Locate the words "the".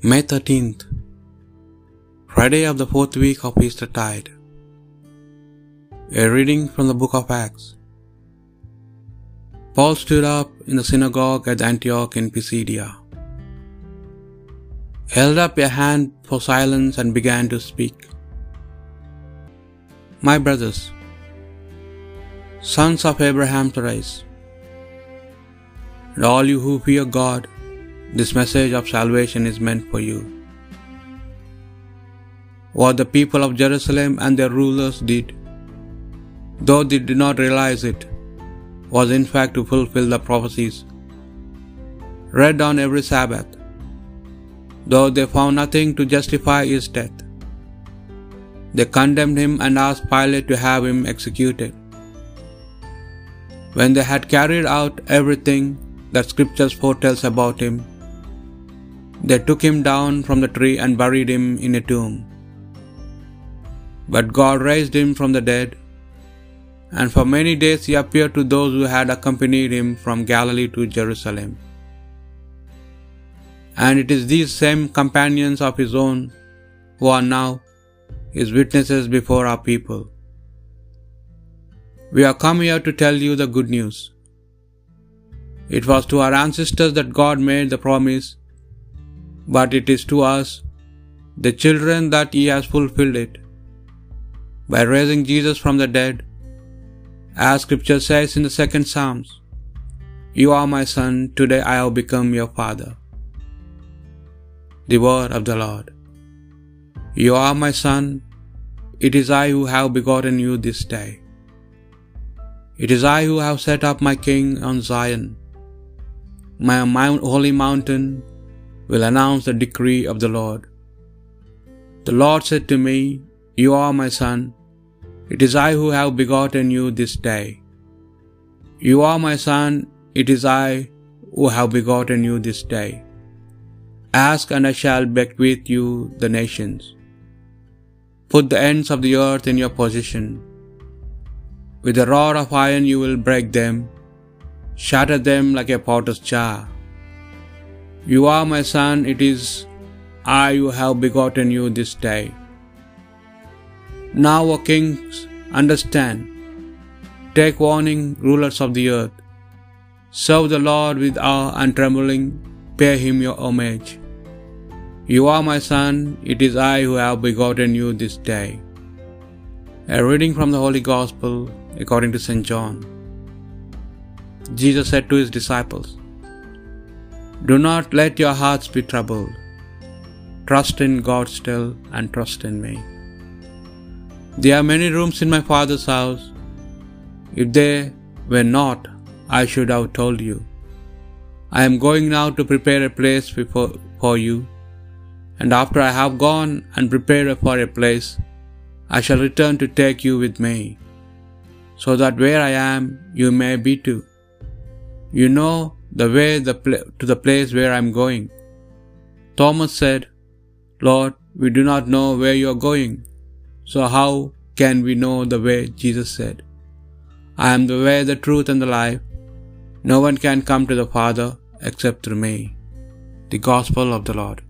2.78-2.86, 6.86-6.94, 10.76-10.84, 32.96-33.04, 40.08-40.18, 60.40-60.48, 65.32-65.40, 83.36-83.46, 87.70-87.78, 91.46-91.52, 95.82-95.90, 98.46-98.56, 104.90-104.98, 105.48-105.56, 119.46-119.56, 120.24-120.32, 122.06-122.16, 136.22-136.30, 138.52-138.60, 139.02-139.16, 158.74-158.88, 160.50-160.58, 170.50-170.58, 205.92-206.10, 206.38-206.54, 207.06-207.16, 215.24-215.40, 217.66-217.82, 218.02-218.16, 218.60-218.66, 220.74-220.86, 223.30-223.38, 224.04-224.14